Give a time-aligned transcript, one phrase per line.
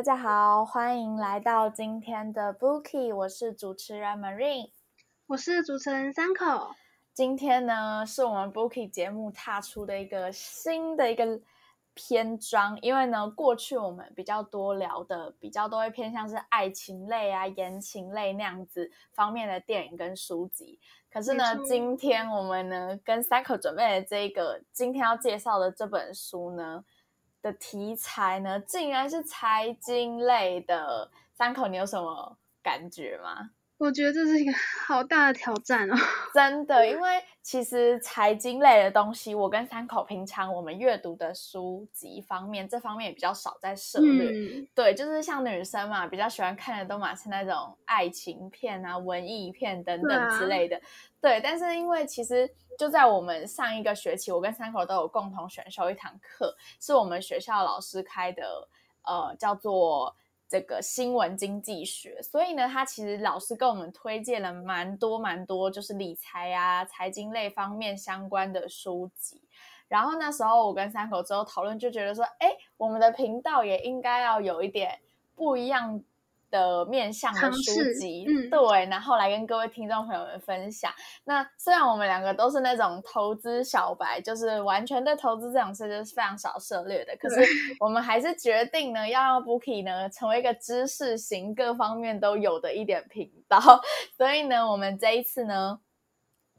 [0.00, 4.70] 大家好，欢迎来到今天的 Bookie，我是主持人 Marine，
[5.26, 6.70] 我是主持人三口。
[7.12, 11.38] 今天呢，是我们 Bookie 节目踏出的一个新的一个
[11.92, 20.80] 篇章，因为呢，过去我们比较多聊的，比较都会偏向是爱情类啊、言情类那样子方面的电影跟书籍。
[21.12, 26.82] 可是呢，今天我们呢跟三口准备的这个今天要介绍的这本书呢。
[27.42, 31.10] 的题材呢，竟然是财经类的。
[31.32, 33.50] 三口，你有什么感觉吗？
[33.78, 34.52] 我觉得这是一个
[34.86, 35.96] 好大的挑战哦，
[36.34, 44.68] 真的，因为其实财经类的东西，我跟三口平常我们阅读的书籍方面，这方面也比较少在涉猎。
[44.74, 50.78] 对，就是像女生嘛，比较喜欢看的都嘛是那种爱情片啊、文艺片等等之类的。
[51.20, 58.68] 对，但是因为其实就在我们上一个学期，我跟三口都有共同选修一堂课，是我们学校老师开的，
[59.02, 60.16] 呃，叫做。
[60.50, 69.40] 这个新闻经济学，所以呢，他其实老师跟我们推荐了蛮多蛮多，就是理财啊、财经类方面相关的书籍。
[69.86, 74.98] 然后那时候我跟三口之后讨论，就觉得说，哎，我们的频道也应该要有一点
[75.36, 76.02] 不一样。
[76.50, 80.92] 的面向的书籍，嗯，对，然后来跟各位听众朋友们分享。
[81.24, 87.40] 那虽然我们两个都是那种投资小白，就是完全对投资这种事就是非常少涉猎的，可是
[87.78, 93.60] 我们还是决定呢，要让 Bookie 呢成为一个知识型、各方面都有的一点频道。
[94.16, 95.80] 所以呢，我们这一次呢，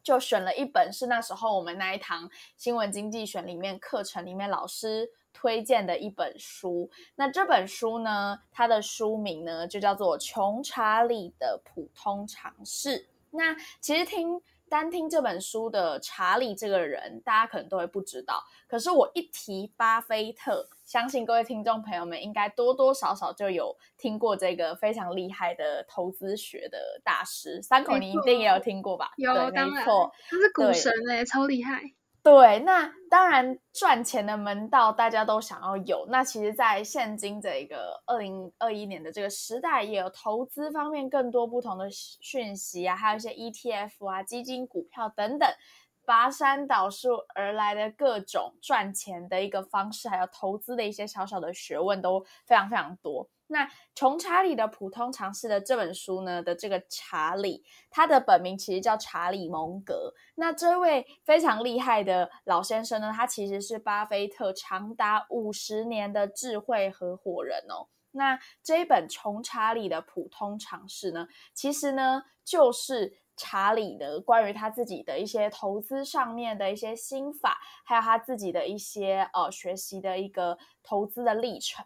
[0.02, 5.10] 就选了一本是那时候我们那一堂新闻经济学里面课程里面老师。
[5.34, 12.90] 推荐的一本书，那这本书呢，它的书名呢就叫做《穷查理的普通常识》。
[13.32, 18.44] 那其实听单听这本书的查理这个人，大家可能都会不知道。
[18.68, 27.62] 可是我一提巴菲特，相信各位听众朋友们应该多多少少就有听过这个非常厉害的投资学的大师。
[27.62, 29.12] 三口你一定也有听过吧？
[29.18, 31.94] 有，当然，他是股神哎，超厉害。
[32.24, 36.06] 对，那当然赚钱的门道大家都想要有。
[36.08, 45.50] 那其实，在现今的一个二零二一年的这个时代，也有投资方面更多不同的讯息啊，还有一些 ETF 啊、基金、股票等等，
[46.06, 53.28] 跋山倒树而来的各种赚钱的一个方式，还有投资的一些小小的学问，都非常非常多。
[53.52, 60.14] 那穷查理的普通常识的这本书呢的这个查理，他的本名其实叫查理蒙格。
[60.36, 67.88] 那这位非常厉害的老先生呢，他其实是巴菲特长达五十年的智慧合伙人哦。
[68.12, 81.86] 那这一本穷查理的普通常识呢，其实呢就是查理的关于他自己的一些投资上面的一些心法，还有他自己的一些呃学习的一个投资的历程。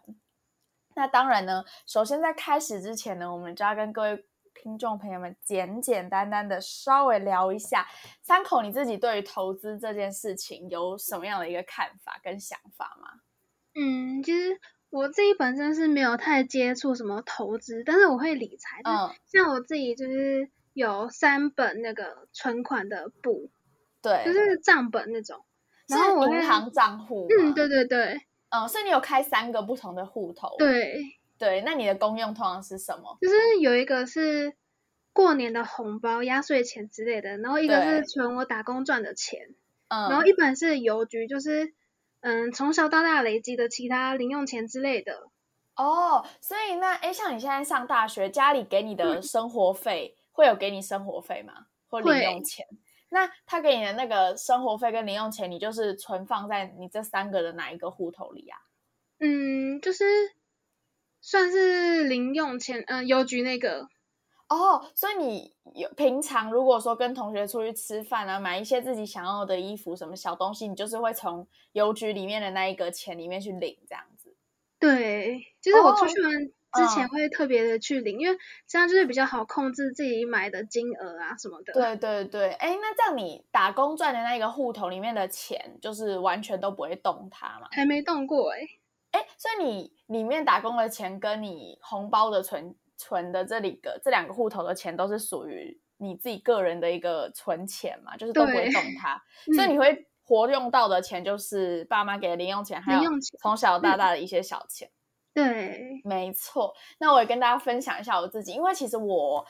[0.96, 4.24] 那当然呢，首先在开始之前呢，我们就要跟各位
[4.54, 7.86] 听众朋友们简简单单的稍微聊一下，
[8.22, 13.20] 三口你自己对于投资这件事情有什么样的一个看法跟想法吗？
[13.74, 14.58] 嗯，其实
[14.88, 18.80] 我自己本身是没有太接触什么投资，但是我会理财。
[18.84, 23.50] 嗯，像我自己就是有三本那个存款的簿，
[24.00, 25.44] 对，就是账本那种，
[25.88, 27.28] 然后银行账户。
[27.38, 28.22] 嗯，对对对。
[28.64, 30.54] 嗯，所以你有开三个不同的户头。
[30.58, 31.02] 对
[31.38, 33.18] 对，那你的功用通常是什么？
[33.20, 34.54] 就是有一个是
[35.12, 39.54] 过年的红包、压岁钱之类的，然后一个是存我打工赚的钱，
[39.88, 41.74] 嗯，然后一本是邮局，就是
[42.20, 45.28] 嗯从小到大累积的其他零用钱之类的。
[45.74, 51.66] 哦，所以那哎，像你现在上大学，家里给你的生活费会有给你生活费吗？
[51.88, 52.66] 或零用钱？
[53.08, 58.58] 那他给你的那个生活费跟零用钱，你就是存放在你这三个的哪一个户头里啊？
[59.20, 60.04] 嗯，就是
[61.20, 63.88] 算是零用钱，嗯，邮局那个。
[64.48, 74.36] 哦，所以你有平常如果说跟同学出去吃饭啊，买一些自己想要的衣服什么小东西，你就是会从邮局里面的那一个钱里面去领这样子。
[74.78, 76.32] 对，就是我出去玩。
[76.76, 78.36] 之前会特别的去领，因为
[78.66, 81.72] 这样就是比较好控制自己买的金额啊什么的。
[81.72, 87.68] 对对对，哎，那这样你打工赚的那个户头里面的钱，就是完全都不会动它嘛？
[87.70, 88.58] 还没动过哎，
[89.12, 99.22] 哎，所以你里面打工的钱跟你红包的存存的这里个这两个户头的钱，都是属于你自己个人的一个存钱嘛，就是都不会动它，
[99.54, 104.90] 所以你会活用到的钱就是爸妈给的零用钱，还有从小到大的一些小钱。
[105.36, 106.74] 嗯，没错。
[106.98, 109.46] 那我也跟大家分享一下我自己，因为其实我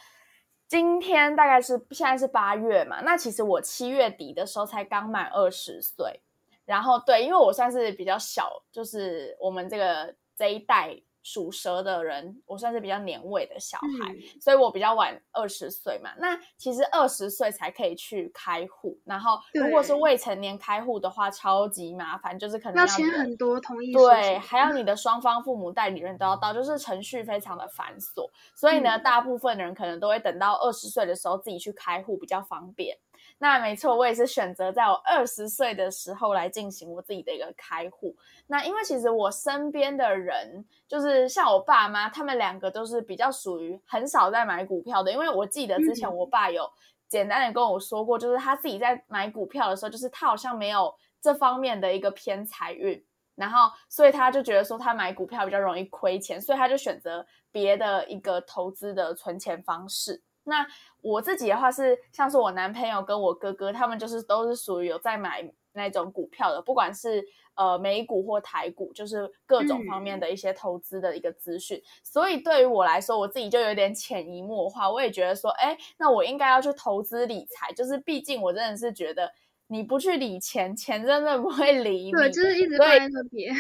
[0.69, 6.21] 今天大概是现在是八月嘛，那其实我七月底的时候才刚满二十岁。
[6.65, 16.13] 然后对，因为我算是比较小，就是我们这个这一代属蛇的人，我算是比较年尾的小孩，所以我比较晚二十岁嘛。
[16.19, 28.31] 那其实二十岁才可以去开户，然后如果是未成年开户的话，超级麻烦，就是可能要签很多同意书，对，还要你的双方父母代理人都要到，就是程序非常的繁琐。
[28.55, 32.97] 所以呢，大部分人可能都会等到二十岁的时候自己去开户比较方便。
[33.39, 38.17] 那没错，我也是选择在我二十岁的时候来进行我自己的一个开户。
[38.47, 45.13] 那因为其实我身边的人，就是像我爸妈，他们两个都是比较属于很少在买股票的。
[45.13, 46.67] 因为我记得之前我爸有
[47.09, 53.05] 简单的跟我说过，就是他自己在买股票的时候，就是他好像没有这方面的一个偏财运，
[53.35, 60.23] 然后所以他就觉得说他买股票比较容易亏钱，所以他就选择别的一个投资的存钱方式。
[60.47, 60.67] 那
[61.03, 67.23] 我自己的话是，像是我男朋友跟我哥哥，他们就是都是属于有在买那种股票的，不管是
[67.55, 71.83] 呃美股或台股，就是各种方面的一些投资的一个资讯。
[72.03, 79.31] 所以对于我来说，我自己就有点潜移默化，我也觉得说，哎，那我应该要去投资理财，就是毕竟我真的是觉得
[79.67, 83.55] 你不去理钱，钱真的不会理你，对，就是一直放在那边。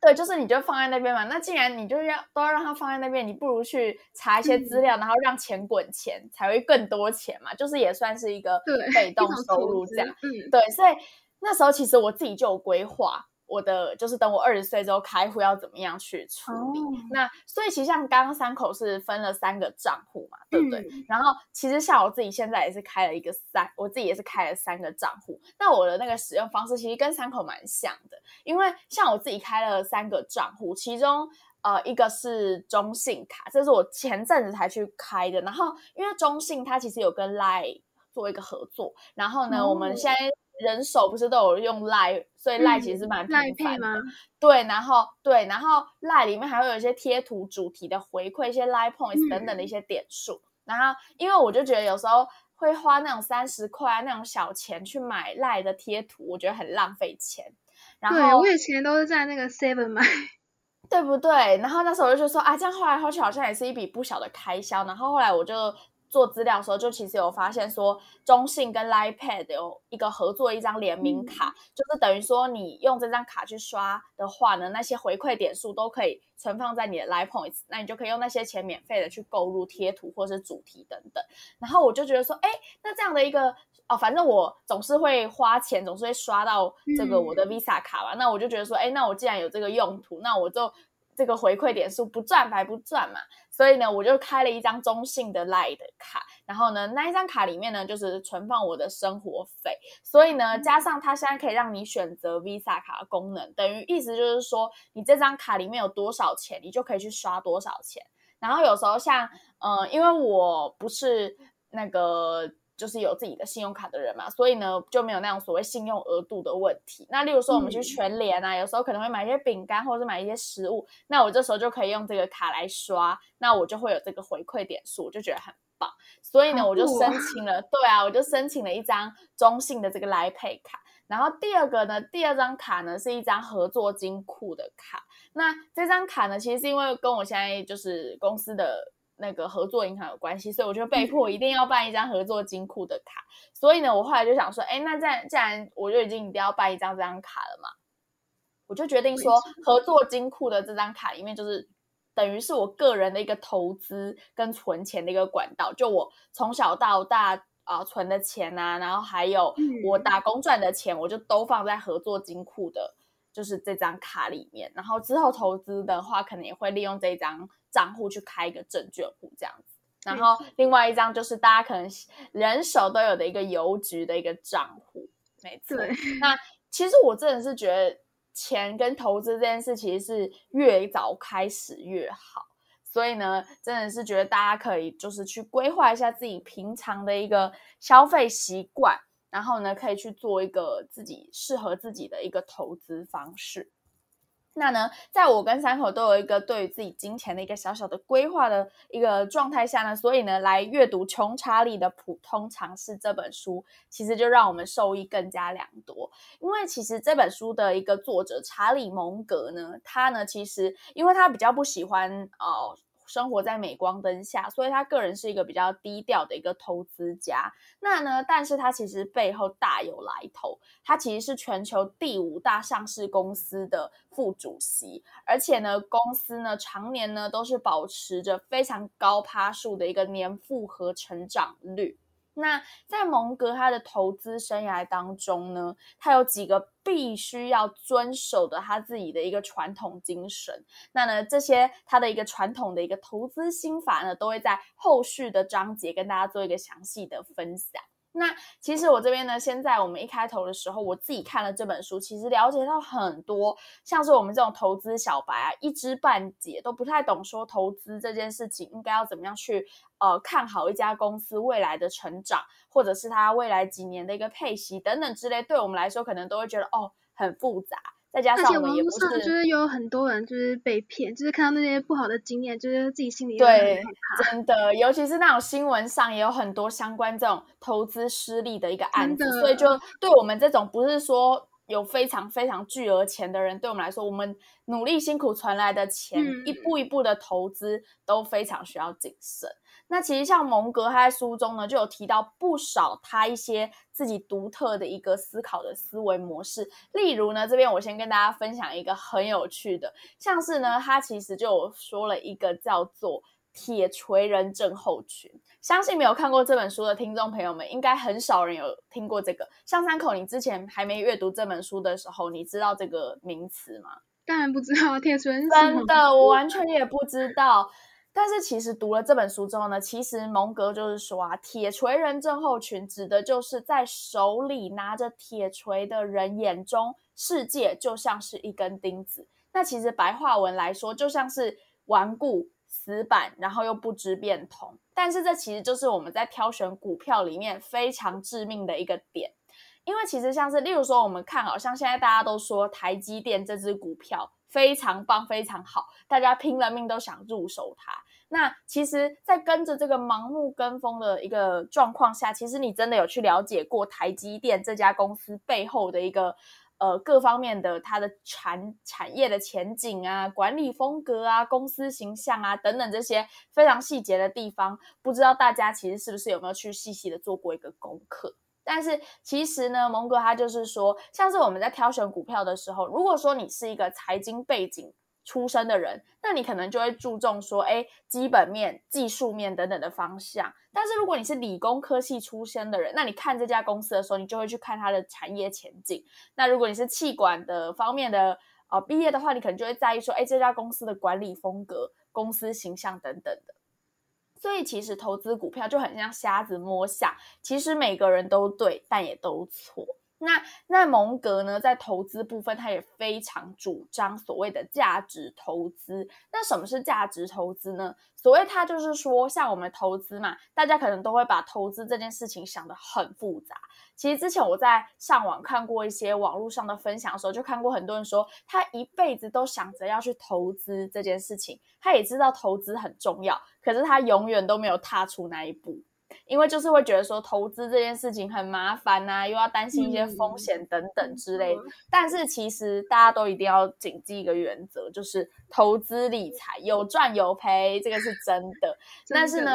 [0.00, 1.24] 对，就是你就放在那边嘛。
[1.24, 7.54] 那既然你就要都要让它放在那边，你不如去查一些资料，然后让钱滚钱，才会更多钱嘛。
[7.54, 8.60] 就是也算是一个
[8.94, 10.08] 被动收入这样。
[10.08, 10.94] 嗯，对，所以
[11.40, 13.26] 那时候其实我自己就有规划。
[13.50, 16.80] 我的就是等我二十岁之后开户要怎么样去处理？
[17.10, 20.86] 那所以其实像刚刚三口是分了三个账户嘛，对不对？
[21.08, 25.40] 然后其实像我自己现在也是开了一个三，我自己也是开了三个账户。
[25.58, 31.28] 那我的那个使用方式其实跟三口蛮像的，因为像我自己开了三个账户，其中
[31.62, 35.40] 呃一个是中信卡，这是我前阵子才去开的。
[35.40, 37.82] 然后因为中信它其实有跟 Line
[38.12, 40.16] 做一个合作，然后呢，我们现在。
[40.60, 44.00] 人手不是都有用赖，所以赖其实蛮频繁的。
[44.38, 50.42] 对，然后对，然后赖里面还会有一些贴图主题的回馈，一些 Line Points 等等的一些点数。
[50.64, 57.44] 然后，因为我就觉得有时候会花那种三十块那种小钱去买赖的贴图，我觉得很浪费钱。
[57.98, 60.02] 然后我以前都是在那个 Seven 买，
[60.88, 61.58] 对不对？
[61.58, 64.84] 然后那时候我就说啊，这样后来后去好像也是一笔不小的开销。
[64.84, 65.74] 然后后来我就。
[66.10, 81.24] 做资料的时候，就其实有发现说，中信跟 Line Pad 有一个合作一张联名卡，就是等于说你用这张卡去刷的话呢，那些回馈点数都可以存放在你的 Line Points，那你就可以用那些钱免费的去购入贴图或是主题等等。
[81.58, 82.50] 然后我就觉得说，哎，
[82.82, 83.54] 那这样的一个
[83.88, 90.72] 哦，反正我总是会花钱，总是会刷到这个我的 Visa 卡吧，那我就觉得说，哎，那我既然有这个用途，那我就。
[91.16, 93.20] 这个回馈点数不赚白不赚嘛，
[93.50, 108.02] 所以呢，我就开了一张中信的 Line 卡，然后呢，那一张卡里面呢，就是存放我的生活费，所以呢，加上它现在可以让你选择 Visa 卡的功能，等于意思就是说，你这张卡里面有多少钱，你就可以去刷多少钱。
[108.38, 111.36] 然后有时候像，嗯，因为我不是
[111.70, 112.50] 那个。
[112.80, 117.06] 就是有自己的信用卡的人嘛，所以呢就没有那种所谓信用额度的问题。
[117.10, 125.90] 那例如说我们去全联啊，有时候可能会买一些饼干或者是买一些食物，那我这时候就可以用这个卡来刷，那我就会有这个回馈点数，我就觉得很棒。
[126.22, 130.80] 所以呢，我就申请了，对啊，我就申请了一张中信的这个来配卡。
[131.06, 135.04] 然后第二个呢，第二张卡呢是一张合作金库的卡。
[135.34, 138.92] 那这张卡呢，其实是因为跟我现在就是公司的。
[139.20, 143.22] 那个合作银行有关系，所以我就被迫一定要办一张合作金库的卡。
[143.52, 147.68] 所以呢，我后来就想说，哎，那这样既然我就已经一定要办一张这张卡了嘛，
[148.66, 151.68] 我就决定说，合作金库的这张卡里面就是
[152.14, 155.72] 等于是我个人的一个投资跟存钱的一个管道。
[155.74, 162.94] 就我从小到大啊存的钱啊，然后还有我打工赚的钱，我就都放在合作金库的，
[163.32, 164.72] 就是这张卡里面。
[164.74, 167.48] 然后之后投资的话，可能也会利用这张。
[167.70, 171.88] 账户去开一个证券户这样子，然后另外一张就是大家可能
[172.32, 175.08] 人手都有的一个邮局的一个账户，
[175.42, 175.76] 没错。
[176.20, 176.36] 那
[176.70, 177.98] 其实我真的是觉得
[178.32, 182.46] 钱跟投资这件事其实是越早开始越好，
[182.84, 188.98] 所以呢，真的是觉得大家可以就是去规划一下自己平常的一个消费习惯，
[189.30, 193.70] 然后呢，可以去做一个自己适合自己的一个投资方式。
[194.54, 206.10] 那呢，在我跟三口都有一个对于自己金钱的一个小小的规划的一个状态下呢，所以呢，来阅读《穷查理的普通常识》这本书，其实就让我们受益更加良多。
[206.40, 212.78] 因为其实这本书的一个作者查理蒙格呢，他呢，其实因为他比较不喜欢呃
[213.10, 217.52] 生活在镁光灯下，所以他个人是一个比较低调的一个投资家。
[217.80, 231.98] 那呢，但是他其实背后大有来头，他其实是全球第五大上市公司的副主席，而且呢，公司呢常年呢都是保持着非常高趴数的一个年复合成长率。
[232.40, 240.64] 那在蒙格他的投资生涯当中呢，他有几个必须要遵守的他自己的一个传统精神。
[240.92, 247.82] 那呢，这些他的一个传统的一个投资心法呢，都会在后续的章节跟大家做一个详细的分享。
[248.12, 259.64] 那其实我这边呢，先在我们一开头的时候，我自己看了这本书，其实了解到很多，像是我们这种投资小白啊，一知半解，都不太懂说投资这件事情应该要怎么样去
[259.98, 267.76] 呃看好一家公司未来的成长，或者是它未来几年的一个配息等等之类，对我们来说可能都会觉得哦很复杂。
[268.12, 273.82] 再加上网络上就是有很多人就是被骗，就是看到那些不好的经验，就是自己心里对
[274.30, 279.66] 真的，尤其是那种新闻上也有很多相关这种投资失利的一个案子，所以就。
[280.00, 284.36] 对我们这种不是说有非常非常巨额钱的人，对我们来说，我们
[284.66, 286.52] 努力辛苦存来的钱，一。
[286.62, 289.48] 步一步的投资都非常需要谨慎。
[289.92, 296.70] 那其实像蒙格他在书中呢，就有提到不少他一些自己独特的一个思考的思维模式。
[296.92, 303.20] 例如呢，这边我先跟大家分享一个很有趣的，像是呢，他其实就说了一个叫做
[303.52, 305.28] “铁锤人症候群”。
[305.60, 309.48] 相信没有看过这本书的听众朋友们，应该很少人有听过这个。
[309.66, 313.90] 像三口，你之前还没阅读这本书的时候，你知道这个名词吗？
[314.24, 317.68] 当然不知道，铁锤真的，我完全也不知道。
[318.12, 329.28] 但是其实读了这本书之后呢，其实蒙格就是说啊，铁锤人症候群指的就是在手里拿着铁锤的人眼中，世界就像是一根钉子。
[329.52, 334.76] 那其实白话文来说，就像是顽固死板，然后又不知变通。
[334.92, 339.32] 但是这其实就是我们在挑选股票里面非常致命的一个点，
[339.84, 344.32] 因为其实像是例如说，我们看好像现在大家都说台积电这只股票。
[344.50, 347.92] 非常棒，非常好，大家拼了命都想入手它。
[348.28, 356.36] 那其实，在跟着这个盲目跟风的一个状况下，其实你真的有去了解过台积电这家公司背后的一个
[356.78, 368.36] 呃各方面的它的产产业的前景啊、管理风格啊、公司形象啊等等这些非常细节的地方，不知道大家其实是不是有没有去细细的做过一个功课？
[368.72, 374.92] 但是其实呢，蒙哥他就是说，像是我们在挑选股票的时候，如果说你是一个财经背景
[375.24, 380.52] 出身的人，那你可能就会注重说，哎，基本面、技术面等等的方向。
[380.72, 386.04] 但是如果你是理工科系出身的人，那你看这家公司的时候，你就会去看它的产业前景。
[386.36, 388.38] 那如果你是气管的方面的
[388.70, 393.54] 呃毕业的话，你可能就会在意说，哎，这家公司的管理风格、公司形象等等的。
[394.40, 399.86] 所以其实投资股票就很像瞎子摸象，其实每个人都对，但也都错。
[400.22, 406.06] 那那蒙格呢，在投资部分，他也非常主张所谓的价值投资。
[406.30, 407.94] 那什么是价值投资呢？
[408.16, 413.56] 所谓他就是说，像我们投资嘛，大家可能都会把投资这件事情想得很复杂。
[414.00, 425.82] 其实之前我在上网看过一些网络上的分享的时候，就看过很多人说，他一辈子都想着要去投资这件事情，他也知道投资很重要，可是他永远都没有踏出那一步。
[426.26, 431.54] 因为就是会觉得说投资这件事情很麻烦呐，又要担心一些风险等等之类。
[431.90, 438.76] 但是其实大家都一定要谨记一个原则，就是投资理财有赚有赔，这个是真的。
[439.10, 439.52] 但是呢，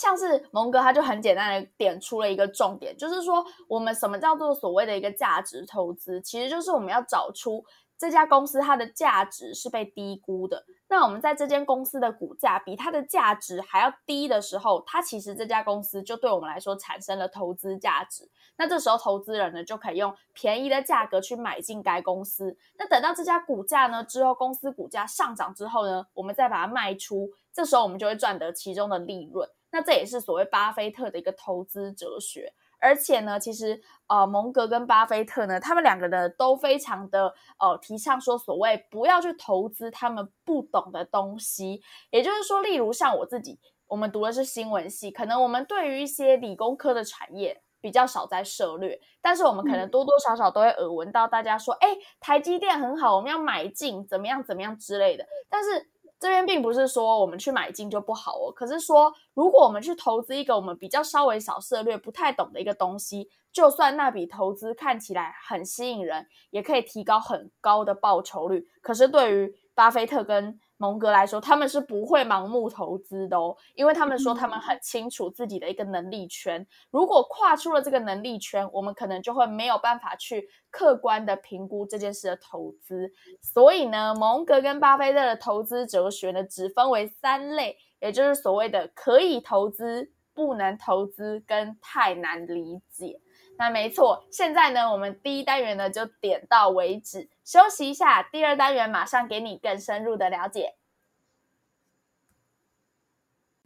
[0.00, 7.62] 像是蒙哥他就很简单的点出了一个重点，就是说我们什么叫做所谓的一个价值投资，其实就是我们要找出。
[7.98, 10.64] 这家公司它的价值是被低估的。
[10.88, 18.26] 那我们在这间公司的股价比它的价值还要低的时候，它其实这家公司就对我们来说产生了投资价值。
[18.56, 22.56] 那这时候投资人呢就可以用便宜的价格去买进该公司。
[22.78, 29.46] 那等到这家股价呢之后，公司股价上涨之后呢，我们再把它卖出，这时候我们就会赚得其中的利润。
[29.72, 32.52] 那这也是所谓巴菲特的一个投资哲学。
[32.82, 41.82] 而且呢，其实呃，蒙格跟巴菲特呢，他们两个呢都非常的呃提倡说，所谓不要去投资他们不懂的东西。
[42.10, 55.26] 也就是说，例如像我自己，我们读的是新闻系，可能我们对于一些理工科的产业比较少在涉略，但是我们可能多多少少都会耳闻到大家说，哎，台积电很好，我们要买进，怎么样怎么样之类的。
[55.50, 68.68] 但是这边并不是说我们去买进就不好哦，可是说如果我们去投资一个我们比较稍微少涉略、不太懂的一个东西，就算那笔投资看起来很吸引人，也可以提高很高的报酬率。
[68.82, 83.12] 可是对于巴菲特跟蒙格来说，他们是不会盲目投资的哦，因为他们说他们很清楚自己的一个能力圈，如果跨出了这个能力圈，我们可能就会没有办法去客观的评估这件事的投资。
[83.42, 93.20] 所以呢，蒙格跟巴菲特的投资哲学呢，只分为三类，也就是所谓的可以投资、不能投资跟太难理解。
[93.60, 98.22] 那没错，现在呢，我们第一单元呢就点到为止，休息一下。
[98.22, 100.76] 第二单元马上给你更深入的了解。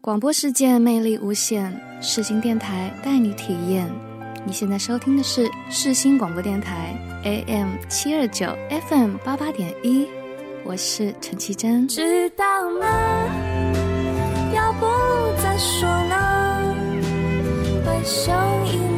[0.01, 3.89] 广播世界魅力无限，世新电台带你体验。
[4.45, 8.47] 你现在收听的是世新广播电台 AM 七二九
[8.89, 10.09] FM 八八点一，
[10.65, 11.87] 我是陈绮贞。
[11.87, 12.87] 知道吗？
[14.53, 14.87] 要不
[15.41, 16.75] 再说呢？
[17.87, 18.33] 回首
[18.67, 18.94] 一。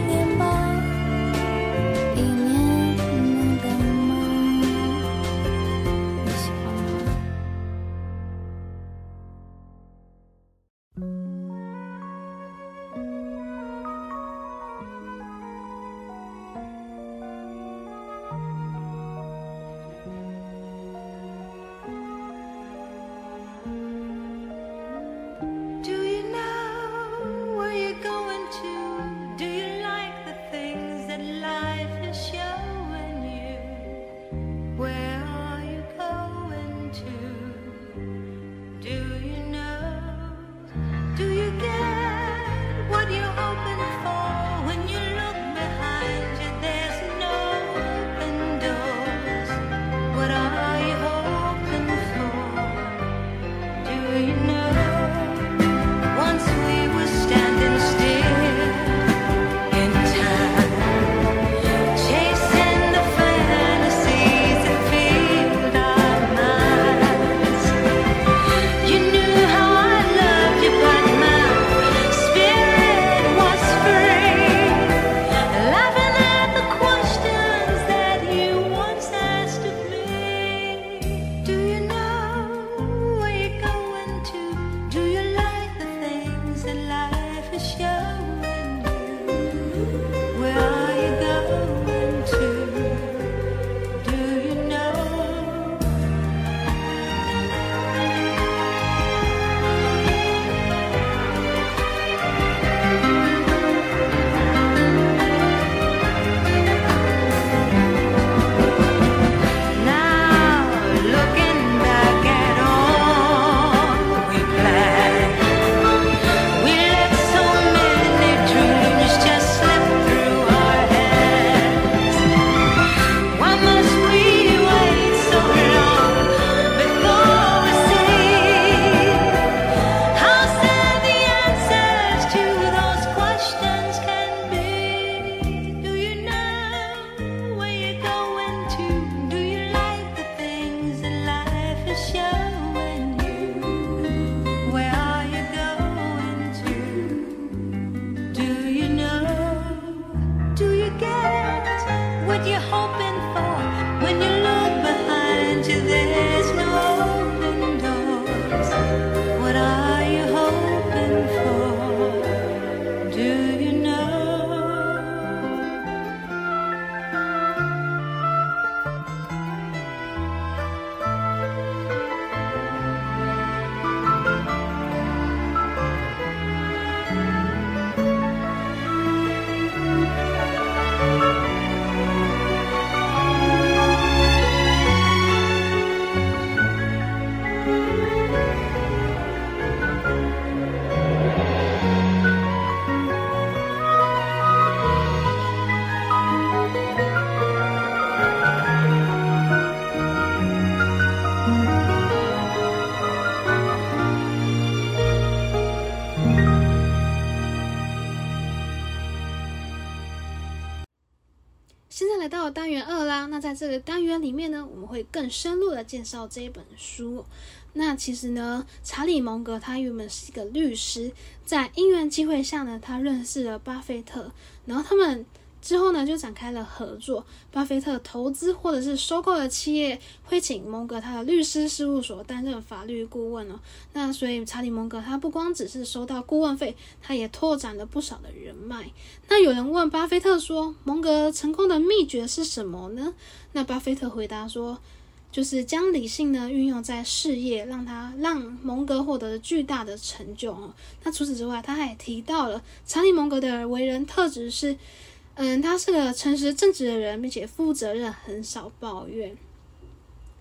[213.47, 217.25] 在这个单元里面呢，我们会更深入的介绍这一本书。
[217.75, 221.13] 那其实呢，查理蒙格他原本是一个律师，
[221.45, 224.33] 在因缘机会下呢，他认识了巴菲特，
[224.65, 225.25] 然后他们。
[225.67, 227.27] 之后呢，就展开了合作。
[227.51, 233.59] 巴菲特投资或者是收购的企业，会请蒙格他的律师事务所担任法律顾问哦。
[233.93, 238.93] 那所以查理蒙格他不光只是收到顾问费，他也拓展了不少的人脉。
[239.27, 243.13] 那有人问巴菲特说，蒙格成功的秘诀是什么呢？
[243.53, 244.79] 那巴菲特回答说。
[245.33, 250.73] 就是将理性呢运用在事业，让他让蒙格获得巨大的成就哦。
[251.03, 254.79] 那除此之外，他还提到了查理蒙格的为人特质是，
[255.37, 259.37] 嗯，他是个诚实正直的人，并且负责任，很少抱怨。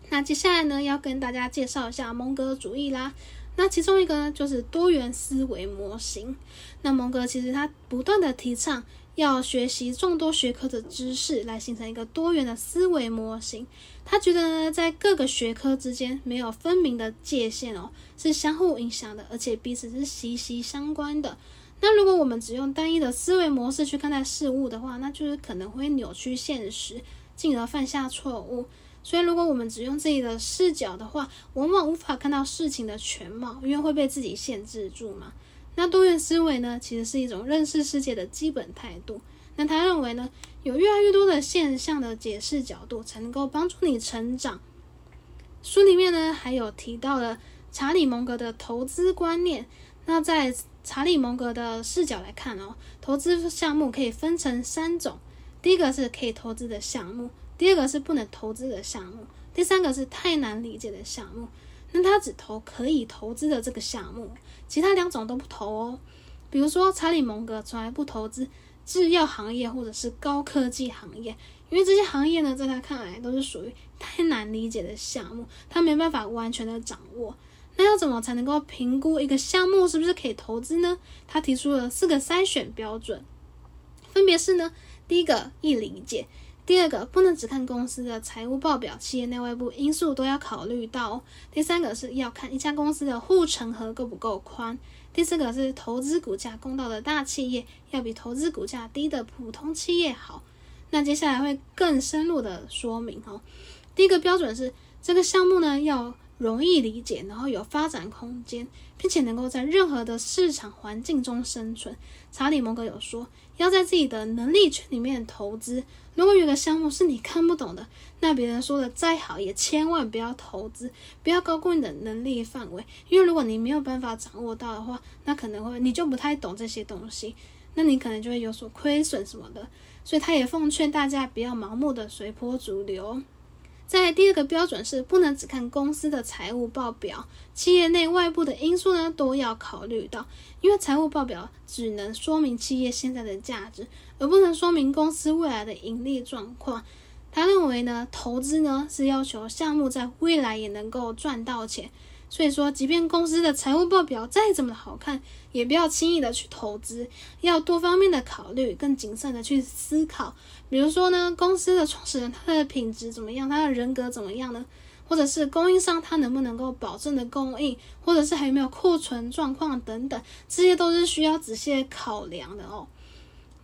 [0.09, 3.13] 那接下来呢，要跟大家介绍一下蒙格主义啦。
[3.57, 6.35] 那其中一个呢，就是多元思维模型。
[6.81, 8.83] 那蒙格其实他不断的提倡
[9.15, 13.67] 要学习众多学科的知识，来形成一个多元的思维模型。
[14.05, 21.37] 他觉得呢，在各个学科之间没有分明的界限哦，是相互影响的，而且彼此是息息相关的。
[21.81, 27.01] 那如果我们只用单一的思维模式去看待事物的话，那就是可能会扭曲现实，
[27.35, 28.65] 进而犯下错误。
[29.03, 35.33] 所以，如果我们只用自己的视角的话，往往无法看到事情的全貌，因为会被自己限制住嘛。
[35.75, 39.21] 那多元思维呢，其实是一种认识世界的基本态度。
[39.57, 40.29] 那他认为呢，
[40.63, 44.59] 有越来越多的现象的解释角度，才能够帮助你成长。
[45.61, 47.37] 书里面呢，还有提到了
[47.71, 49.67] 查理蒙格的投资观念。
[50.07, 55.17] 那在查理蒙格的视角来看哦，投资项目可以分成三种，
[55.59, 57.31] 第一个是可以投资的项目。
[57.57, 61.47] 第二个是不能投资的项目，第三个是太难理解的项目。
[61.91, 64.29] 那他只投可以投资的这个项目，
[64.67, 65.99] 其他两种都不投哦。
[66.51, 68.47] 比如说，查理蒙格从来不投资
[68.85, 71.35] 制药行业或者是高科技行业，
[71.71, 77.35] 因为这些行业呢，在他看来都是属于太难理解的项目，他没办法完全的掌握。
[77.77, 80.97] 那要怎么才能够评估一个项目是不是可以投资呢？
[81.27, 83.23] 他提出了四个筛选标准，
[84.13, 84.71] 分别是呢，
[85.07, 86.27] 第一个易理解。
[86.65, 91.21] 第二个不能只看公司的财务报表，企业内外部因素都要考虑到。
[91.51, 94.79] 第三个是要看一家公司的护城河够不够宽。
[95.13, 100.41] 第四个是投资股价公道的大企业要比投资股价低的普通企业好。
[100.89, 103.41] 那接下来会更深入的说明哦。
[103.93, 108.67] 第一个标准是这个项目呢要容易理解，然后有发展空间，
[108.97, 111.95] 并且能够在任何的市场环境中生存。
[112.31, 115.83] 查理·蒙格有说，要在自己的能力圈里面投资。
[116.15, 117.87] 如果有个项目是你看不懂的，
[118.19, 120.91] 那别人说的再好，也千万不要投资，
[121.23, 127.35] 不要高估你的能力范围，因为如果你没有办法掌握到的话，那可能会你就不太懂这些东西，
[127.75, 129.67] 那你可能就会有所亏损什么的。
[130.03, 133.21] 所以他也奉劝大家不要盲目的随波逐流。
[133.87, 140.25] 在第二个标准是不能只看公司的财务报表，企业内外部的因素呢都要考虑到，
[140.61, 143.87] 因为财务报表只能说明企业现在的价值。
[144.17, 146.83] 而不能说明公司未来的盈利状况。
[147.31, 151.89] 他认为呢，投资呢是要求项目在未来也能够赚到钱。
[152.29, 157.07] 所以说，即便公司的财务报表再怎么好看，也不要轻易的去投资，
[157.41, 160.35] 要多方面的考虑，更谨慎的去思考。
[160.69, 164.65] 比如说呢，公司的创始人他的品质怎么样，他的人格怎么样呢？
[165.07, 172.87] 或者是供应商他能不能够保证的供应，或者是还有没有库存状况等等，这些都是需要仔细考量的哦。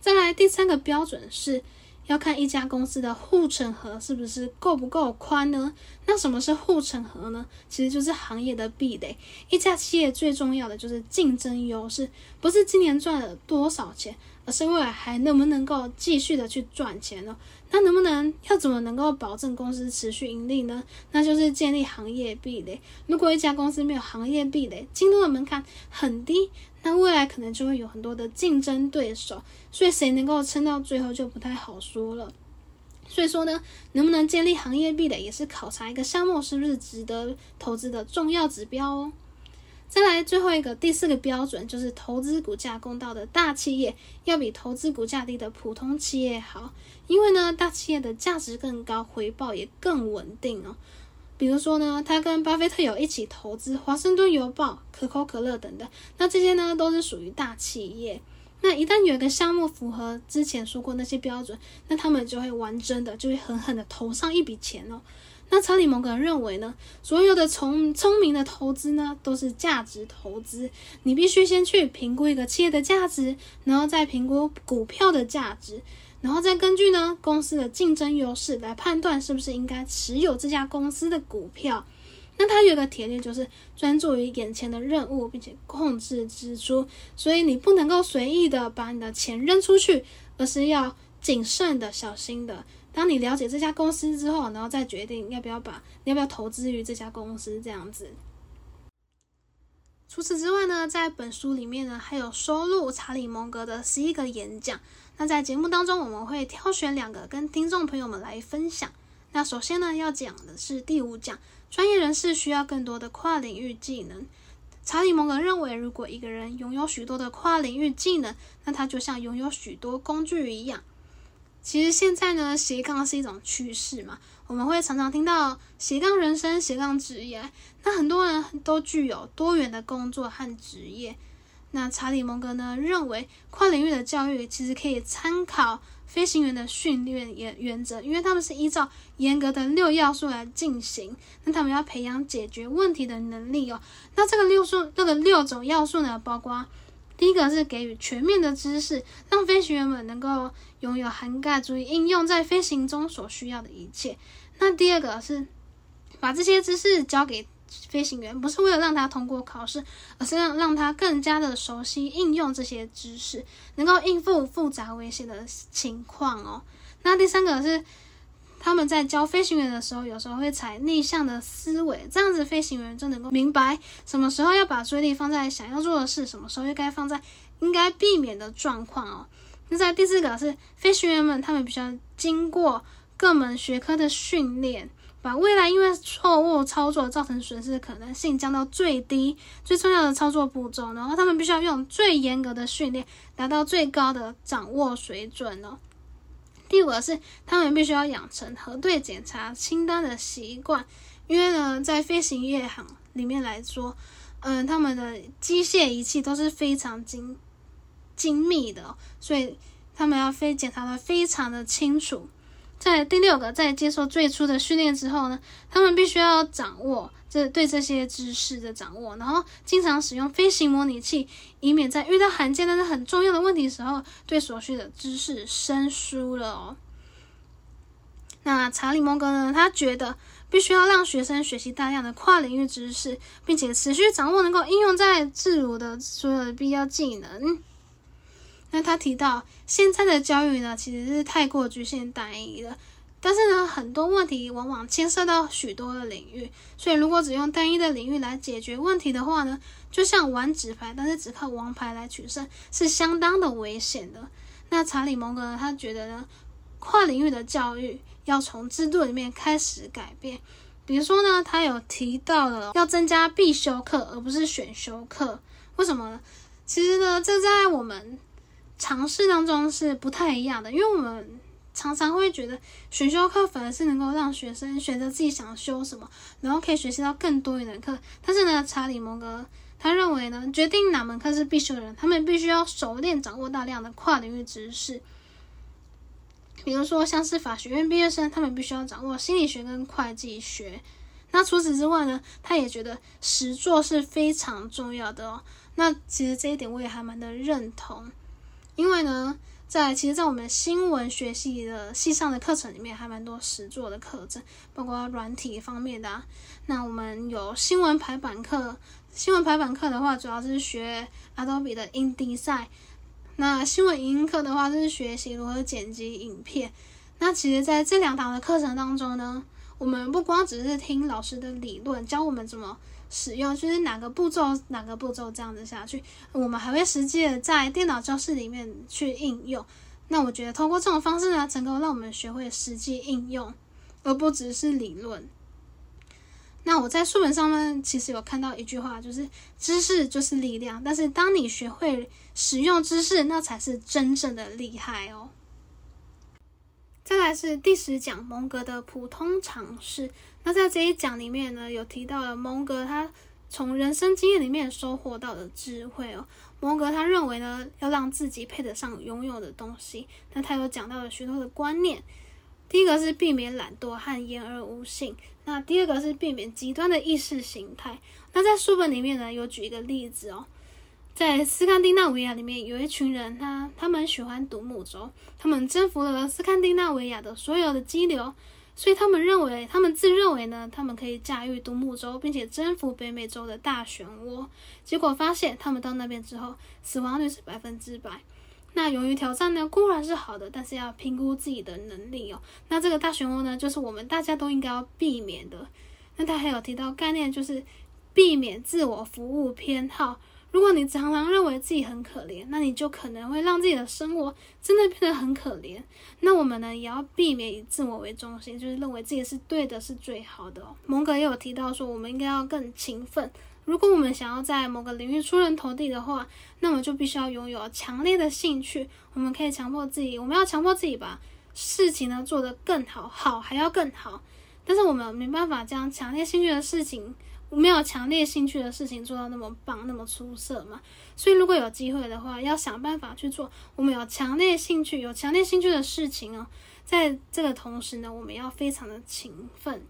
[0.00, 1.62] 再来第三个标准是
[2.06, 5.72] 要看一家公司的护城河是不是够不够宽呢？
[6.06, 7.46] 那什么是护城河呢？
[7.68, 9.16] 其实就是行业的壁垒。
[9.50, 12.08] 一家企业最重要的就是竞争优势，
[12.40, 17.36] 不是今年赚了多少钱，而是未来还能不能够继续的去赚钱呢？
[17.70, 20.82] 那能不能要怎么能够保证公司持续盈利呢？
[21.12, 22.80] 那就是建立行业壁垒。
[23.06, 26.50] 如果一家公司没有行业壁垒，进入的门槛很低。
[26.82, 32.32] 那未来可能就会有很多的竞争对手，所以谁能够撑到最后就不太好说了。
[33.08, 39.12] 所以说呢，能不能建立行业壁垒，也是考察一个项目是不是值得投资的重要指标哦。
[39.88, 46.72] 再来最后一个第四个标准，就是投资股价公道的大企业要比投资股价低的普通企业好，
[47.08, 50.74] 因为呢，大企业的价值更高，回报也更稳定哦。
[51.42, 58.20] 比如说呢，他跟巴菲特有一起投资华盛顿邮报、可口可乐等等，那这些呢都是属于大企业。
[58.60, 65.00] 那一旦有一个项目符合之前说过那些标准，那他们就会玩真的，就会狠狠的投上一笔钱哦。
[65.50, 70.70] 那查理·蒙格认为呢，所有的聪聪明的投资呢都是价值投资，
[71.02, 75.82] 你必须先去评估一个企业的价值，然后再评估股票的价值。
[76.22, 81.84] 然后再根据呢公司的竞争优势来判断是不是应该持有这家公司的股票。
[82.38, 86.88] 那它有个铁律，就是专注于眼前的任务，并且控制支出。
[87.14, 90.02] 所以你不能够随意的把你的钱扔出去，
[90.38, 92.64] 而是要谨慎的、小心的。
[92.92, 98.08] 当你了解这家公司之后，然后再决定要不要把要不要投资于这家公司这样子。
[100.08, 104.80] 除此之外呢，在本书里面呢，还有收录查理·蒙格的十一个演讲。
[105.18, 108.90] 那在节目当中，我们会挑选两个跟听众朋友们来分享。
[109.32, 111.38] 那首先呢，要讲的是第五讲，
[111.70, 114.26] 专业人士需要更多的跨领域技能。
[114.84, 120.82] 查理·蒙格认为，如果一个人拥有许多的跨领域技能，那他就像拥有许多工具一样。
[121.62, 127.48] 其实现在呢，斜杠是一种趋势嘛，我们会常常听到斜杠人生、斜杠职业。
[127.84, 131.16] 那很多人都具有多元的工作和职业。
[131.72, 141.16] 那查理·蒙格呢认为，跨领域的教育其实可以参考飞行员的训练原原则，因为他们是依照严格的六要素来进行。
[141.44, 143.80] 那他们要培养解决问题的能力哦。
[144.14, 146.66] 那这个六素，这个六种要素呢，包括
[147.16, 154.18] 第一个是给予全面的知识，让飞行员们能够拥有涵盖足以应用在飞行中所需要的一切。
[154.58, 155.46] 那第二个是
[156.20, 157.46] 把这些知识交给。
[157.88, 159.84] 飞行员不是为了让他通过考试，
[160.18, 163.44] 而是让让他更加的熟悉应用这些知识，
[163.76, 166.62] 能够应付复杂危险的情况哦。
[167.02, 167.84] 那第三个是
[168.60, 177.20] 他们在教飞行员的时候，有时候会采逆向的思维，这样子飞行员就能够明白什么时候要把注意力放在想要做的事，什么时候应该放在
[177.60, 179.26] 应该避免的状况哦。
[179.68, 182.84] 那在第四个是飞行员们，他们必须要经过
[183.16, 184.90] 各门学科的训练。
[185.22, 193.06] 把未来因为错误操作造成损失的可能性降到最低，最重要的操作步骤，然后他们必须要用最严格的训练，
[193.36, 195.78] 达到最高的掌握水准哦。
[196.68, 200.84] 第五个是他们必须要养成核对检查清单的习惯，
[201.28, 203.96] 因为呢，在飞行业行里面来说，
[204.40, 207.36] 嗯，他们的机械仪器都是非常精
[208.16, 209.56] 精密的，所以
[209.94, 212.28] 他们要非检查的非常的清楚。
[212.82, 215.38] 在第六个，在接受最初的训练之后呢，
[215.70, 221.28] 他们必须要掌握这对这些知识的掌握，然后经常使用飞行模拟器，
[221.60, 226.76] 以免在遇到罕见但是很重要的问题时候，对所需的知识生疏了哦。
[228.42, 229.52] 那查理·蒙格呢？
[229.54, 230.16] 他觉得
[230.50, 233.16] 必须要让学生学习大量的跨领域知识，
[233.46, 237.62] 并且持续掌握能够应用在自如的所有的必要技能。
[238.72, 242.76] 那他提到，现在的教育呢，其实是太过局限单一了。
[243.20, 249.60] 但是呢，很多问题往往牵涉到许多的领域，所以如果只用单一的领域来解决问题的话呢，
[249.92, 254.26] 就像玩纸牌，但是只靠王牌来取胜，是相当的危险的。
[254.70, 256.24] 那查理·蒙格他觉得呢，
[256.80, 260.40] 跨领域的教育要从制度里面开始改变。
[260.84, 265.40] 比如说呢，他有提到了要增加必修课，而不是选修课。
[265.76, 266.20] 为什么呢？
[266.66, 268.18] 其实呢，这在我们
[268.82, 271.40] 尝试当中是不太一样的，因为我们
[271.72, 272.58] 常常会觉得
[272.90, 277.96] 选修课反而是能够让学生选择自己想修什么，然后可以学习到更多元的课。
[278.26, 279.46] 但是呢，查理·蒙格
[279.78, 285.00] 他认为呢，决定哪门课是必修的人，他们必须要熟练掌握大量的跨领域知识。
[286.64, 290.80] 比如说，像是法学院毕业生，他们必须要掌握心理学跟会计学。
[291.30, 295.40] 那除此之外呢，他也觉得实作是非常重要的哦。
[295.76, 298.10] 那其实这一点我也还蛮的认同。
[298.74, 306.22] 因为呢，在其实，在我们新闻学系的系上的课程里面，还蛮多实作的课程，包括软体方面的。
[306.66, 308.76] 那我们有新闻排版课，
[309.12, 311.06] 新闻排版课的话，主要是学
[311.36, 312.66] Adobe 的 InDesign。
[313.36, 316.72] 那新闻影音课的话，就是学习如何剪辑影片。
[317.18, 319.42] 那其实，在这两堂的课程当中呢，
[319.78, 322.78] 我们不光只是听老师的理论，教我们怎么。
[323.14, 329.62] 使用就是哪个步骤哪个步骤这样子下去，我们还会实际的在电脑教室里面去应用。
[330.08, 333.52] 那我觉得通过这种方式呢，能够让我们学会实际应用，
[334.02, 335.28] 而不只是理论。
[336.64, 345.28] 那我在书本上面其实有看到一句话，就是知识就是力量，但是当你学会使用知识，那才是真正的厉害哦。
[347.04, 350.10] 再来是第十讲蒙格的普通常识。
[350.44, 353.10] 那在这一讲里面呢，有提到了蒙格他
[353.48, 356.26] 从人生经验里面收获到的智慧哦。
[356.60, 360.06] 蒙格他认为呢，要让自己配得上拥有的东西。
[360.32, 362.02] 那他有讲到了许多的观念。
[362.68, 365.14] 第一个是避免懒惰和言而无信。
[365.44, 367.98] 那第二个是避免极端的意识形态。
[368.32, 370.46] 那在书本里面呢，有举一个例子哦。
[371.14, 378.32] 在斯堪的纳维亚里面，有一群人，他他们喜欢独木舟，他们征服了斯堪的纳维亚的所有的激流，
[378.74, 384.46] 所以他们认为，他们自认为呢，他们可以驾驭独木舟，并且征服北美洲的大漩涡。
[384.82, 388.20] 结果发现，他们到那边之后，死亡率是百分之百。
[388.74, 392.40] 那勇于挑战呢，固然是好的，但是要评估自己的能力哦。
[392.68, 395.66] 那这个大漩涡呢，就是我们大家都应该要避免的。
[396.16, 397.62] 那他还有提到概念，就是
[398.14, 400.18] 避免自我服务偏好。
[400.52, 405.82] 如果你常常认为自己很可怜，那你就可能会让自己的生活真的变得很可怜。
[406.20, 410.62] 那我们呢，也要避免以自我为中心，就是认为自己是对的，是最好的。
[410.84, 413.28] 蒙格也有提到说，我们应该要更勤奋。
[413.64, 416.28] 如果我们想要在某个领域出人头地的话，
[416.60, 418.86] 那么就必须要拥有强烈的兴趣。
[419.14, 421.18] 我们可以强迫自己，我们要强迫自己把
[421.54, 424.22] 事情呢做得更好，好还要更好。
[424.66, 427.14] 但是我们没办法将强烈兴趣的事情。
[427.56, 430.80] 没有强烈兴趣的事情做到那么棒、那么出色嘛？
[431.16, 436.46] 所以如果有机会的话，要想办法去做我们有强烈兴趣、有强烈兴趣的事情哦。
[436.84, 439.82] 在这个同时呢，我们要非常的勤奋。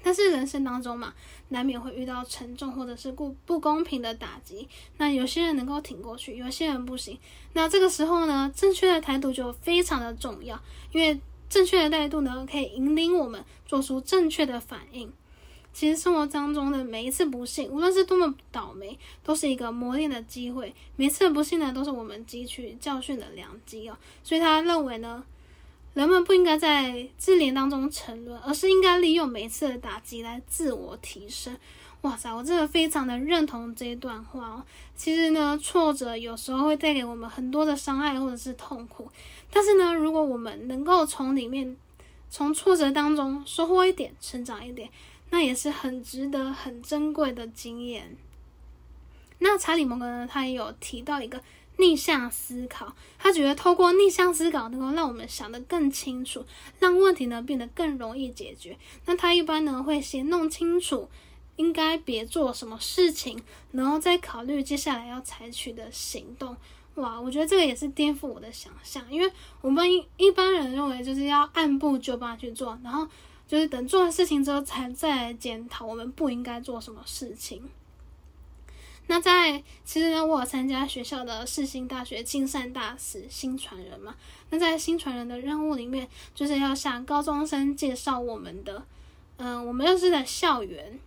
[0.00, 1.12] 但是人生当中嘛，
[1.48, 4.68] 难免会遇到沉重或者是不不公平的打击。
[4.96, 7.18] 那有些人能够挺过去，有些人不行。
[7.52, 10.58] 那这个时候呢，正确的态度就非常的重要，
[10.92, 15.12] 因为正确的态度呢，可以引领我们做出正确的反应。
[15.78, 20.74] 其实生活当中的每一次不幸，无论是多么倒霉，都是一个磨练的机会。
[20.96, 23.96] 每次不幸呢，都是我们汲取教训的良机哦。
[24.24, 25.22] 所以他认为呢，
[25.94, 31.56] 人们不应该在自怜当中沉沦，而是应该利用每一次的打击来自我提升。
[32.00, 34.64] 哇塞，我真的非常的认同这一段话哦。
[34.96, 39.08] 其实呢，挫折有时候会带给我们很多的伤害或者是痛苦，
[39.52, 41.76] 但是呢，如果我们能够从里面，
[42.28, 44.90] 从挫折当中收获一点，成长一点。
[45.30, 48.16] 那也是很值得、很珍贵的经验。
[49.40, 50.26] 那查理·蒙格呢？
[50.28, 51.40] 他也有提到一个
[51.76, 56.44] 逆向思考，他觉得透过逆向思考能够让我们想得更清楚，
[56.80, 58.76] 让问题呢变得更容易解决。
[59.04, 61.08] 那他一般呢会先弄清楚
[61.54, 66.56] 应该别做什么事情，然后再考虑接下来要采取的行动。
[66.96, 73.06] 哇，我觉得这个也是颠覆我的想象，因为我们一一般人认为就是要按部就班去做，然后。
[73.48, 77.68] 就是等做完事情之后，才再来检讨我们不应该做什么事情。
[79.06, 84.14] 那在其实呢，我有参加学校的世新大学竞赛大使新传人嘛。
[84.50, 88.84] 那在新传人的任务里面，就是要向高中生介绍我们的，
[89.38, 91.00] 嗯，我们认识的校园。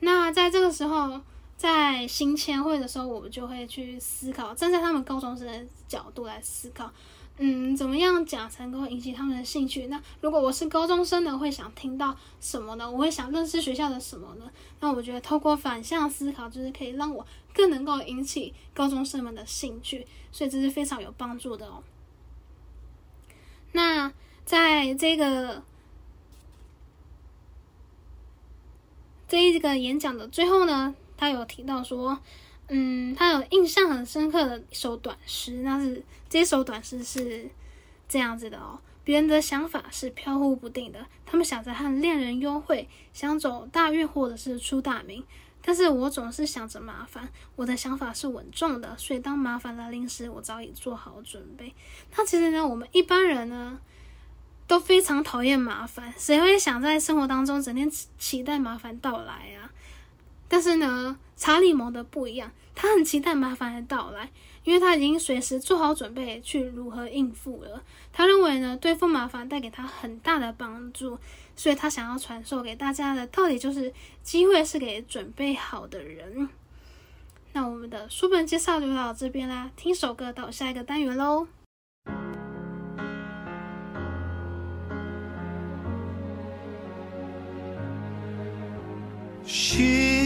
[0.00, 1.20] 那在这个时候，
[1.56, 6.92] 在新签会的时候，我们就会去思考，站在他们高中生的角度来思考。
[7.38, 9.88] 嗯，怎么样讲才能够引起他们的兴趣？
[9.88, 12.90] 那如果我是高中生呢，会想听到什么呢？
[12.90, 14.50] 我会想认识学校的什么呢？
[14.80, 21.82] 那我觉得透过反向思考，就是可以让我更能够引起高中生们的兴趣，所以这是非常有帮助的哦。
[23.72, 24.10] 那
[24.46, 25.62] 在这个
[29.28, 32.18] 这一个演讲的最后呢，他有提到说。
[32.68, 37.48] 嗯，他有印象很深刻的一首短诗，那是这首短诗是
[38.08, 38.78] 这样子的哦。
[39.04, 45.22] 别人的想法是飘忽不定的，他们想着和恋人幽会，想走大运或者是出大名。
[45.62, 51.72] 但是我总是想着麻烦，我的想法是稳重的，所以当麻烦来临时，我早已做好准备。
[52.16, 53.78] 那其实呢，我们一般人呢
[54.66, 59.70] 都非常讨厌麻烦，谁会想在生活当中整天期待麻烦到来啊？
[60.48, 64.30] 但是呢，查理蒙德不一样，他很期待麻烦的到来，
[64.64, 67.82] 因为他已经随时做好准备去如何应付了。
[68.12, 71.18] 他认为呢，对付麻烦带给他很大的帮助，
[71.54, 76.48] 所以他想要传授给大家的道理就是：机会是给准备好的人。
[77.52, 81.46] 那我们的书本介绍就到这边啦，听首歌到下一个单元喽。
[89.48, 90.25] She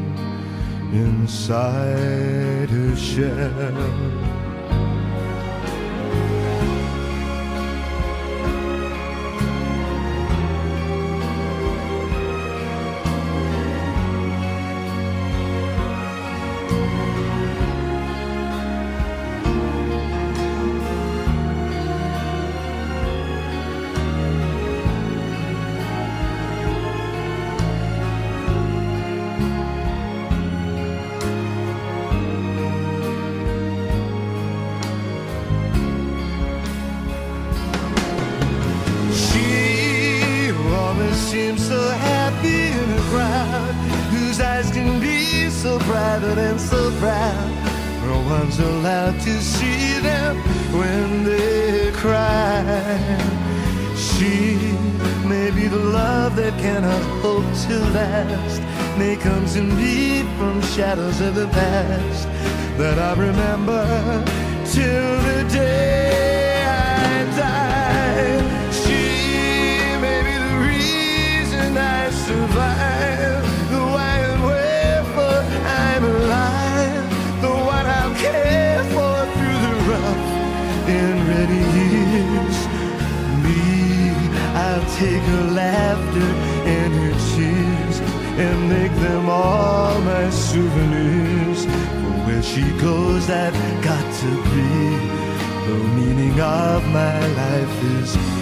[0.93, 4.30] inside her shell.
[48.51, 50.35] One's allowed to see them
[50.73, 52.63] when they cry.
[53.95, 54.57] She
[55.27, 58.61] may be the love that cannot hope to last.
[58.97, 62.27] May come to me from shadows of the past
[62.77, 63.85] that I remember
[64.65, 67.80] till the day I die.
[90.51, 91.65] Souvenirs.
[91.65, 94.71] For where she goes, I've got to be.
[95.67, 98.40] The meaning of my life is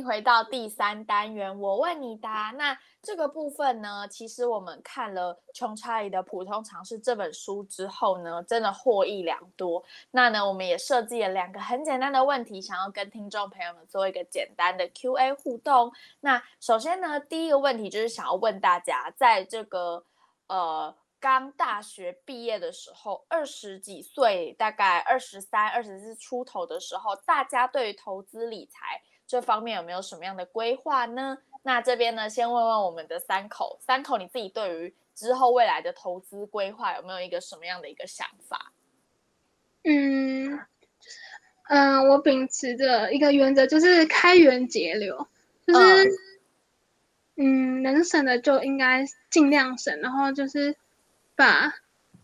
[0.00, 2.54] 回到第三单元，我问你答。
[2.56, 9.82] 那这个部分呢，其实我们看了《穷查理的普通常识》这本书之后呢，真的获益良多。
[10.12, 15.92] 那呢，我们也设计了两个很简单的问题，想要跟听众朋友们做一个简单的 Q&A 互动。
[16.20, 20.04] 那首先呢，第一个问题就是想要问大家，在这个
[20.46, 31.38] 呃刚大学毕业的时候，二十几岁，大概二十三、二十四出头的时候，大家对于投资理财这方面有没有什么样的规划呢？
[31.62, 38.72] 那这边呢，先问问我们的三口，三口你自己对于之后未来的投资规划有没有一个什么样的一个想法？
[39.84, 40.60] 嗯，
[41.70, 45.26] 嗯，我秉持着一个原则，就是开源节流，
[45.66, 46.10] 就是
[47.36, 50.76] 嗯，能省的就应该尽量省，然后就是
[51.34, 51.72] 把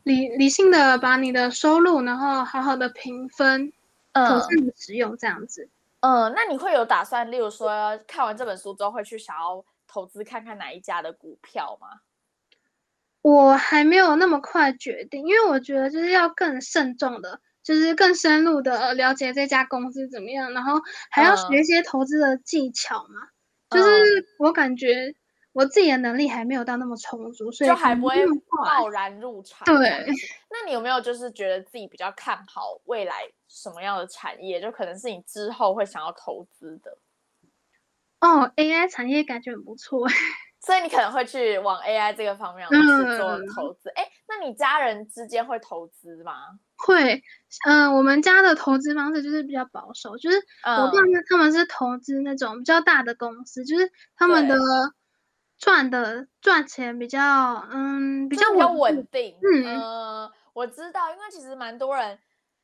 [0.02, 3.72] 理理性的把你的收入，然后好好的平分，
[4.12, 5.70] 妥嗯善的使用，这样子。
[6.00, 11.88] 嗯，那你会有打算，例如说看完这本书之后会去想要投资看看哪一家的股票吗？
[13.20, 20.80] 我还没有那么快决定，因为我觉得就是要更慎重的，就是更深入的了解这家公司怎么样，然后
[21.10, 23.28] 还要学嗯一些投资的技巧嘛。
[23.70, 25.14] 就是我感觉
[25.58, 29.64] 我自己的能力还没有到那么充足，所以就还不会贸然入场。
[29.64, 30.06] 对，
[30.50, 34.60] 那你有没有就是觉得自己比较看好未来什么样的产业？
[34.60, 36.96] 就可能是你之后会想要投资的，
[38.20, 40.06] 哦，AI 产业感觉很不错。
[40.60, 42.76] 所以你可能会去往 AI 这个方面去
[43.16, 43.88] 做嗯投资。
[43.90, 46.34] 哎、那你家人之间会投资吗？
[46.76, 47.22] 会，
[47.66, 54.56] 嗯、我们家的投资方式就是比较保守，就是我爸嗯妈他们是投资那种比较大的公司，就是他们的
[55.58, 57.20] 赚的赚钱比较，
[57.70, 59.36] 嗯，比较就是比较稳稳定。
[59.42, 62.18] 嗯呃，我知道，因为其实蛮多人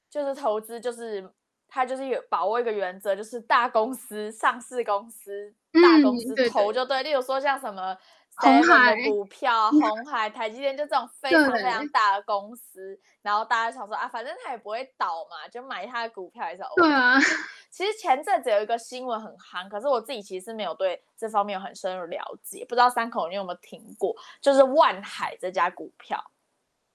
[0.09, 1.29] 就是投资，就是
[1.69, 7.03] 他就是有把握一个原则，就是大公司、上市公司、大公司投就对。
[7.03, 7.97] 例如说像什么
[8.37, 17.19] 红海股票、红海、台积电，就这种 非常非常大的公司，然后大家想说啊，反正它也不会倒嘛，就买它的股票也是 OK 对啊，
[17.71, 24.15] 其实前阵子有一个新闻很夯，可是我自己其实没有对这方面有很深入了解，不知道三口你有没有听过？
[24.41, 26.23] 就是万海这家股票，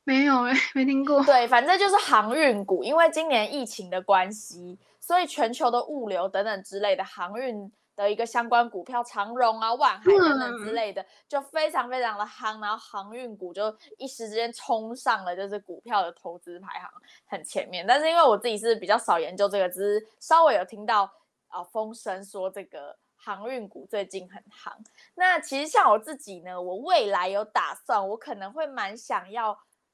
[0.03, 1.23] 没有哎、没听过。
[1.23, 7.71] 对，反正就是航运股，因为今年疫情的关系，所以全球的物流等等之类的航运
[8.03, 16.89] 的一个相关股票，长荣啊、万海等等之嗯类的，就非常非常的夯，然后航运股就一时之间冲上了就是股票的投资排行
[17.27, 17.85] 很前面。
[17.85, 21.03] 但是因为我自己是比较少研究这个，只是稍微有听到
[21.49, 22.97] 啊、呃风声说这个。
[23.21, 24.71] 航运股最近很夯，
[25.13, 29.51] 那其实像我自己呢，我未来有打算，我可能会蛮想要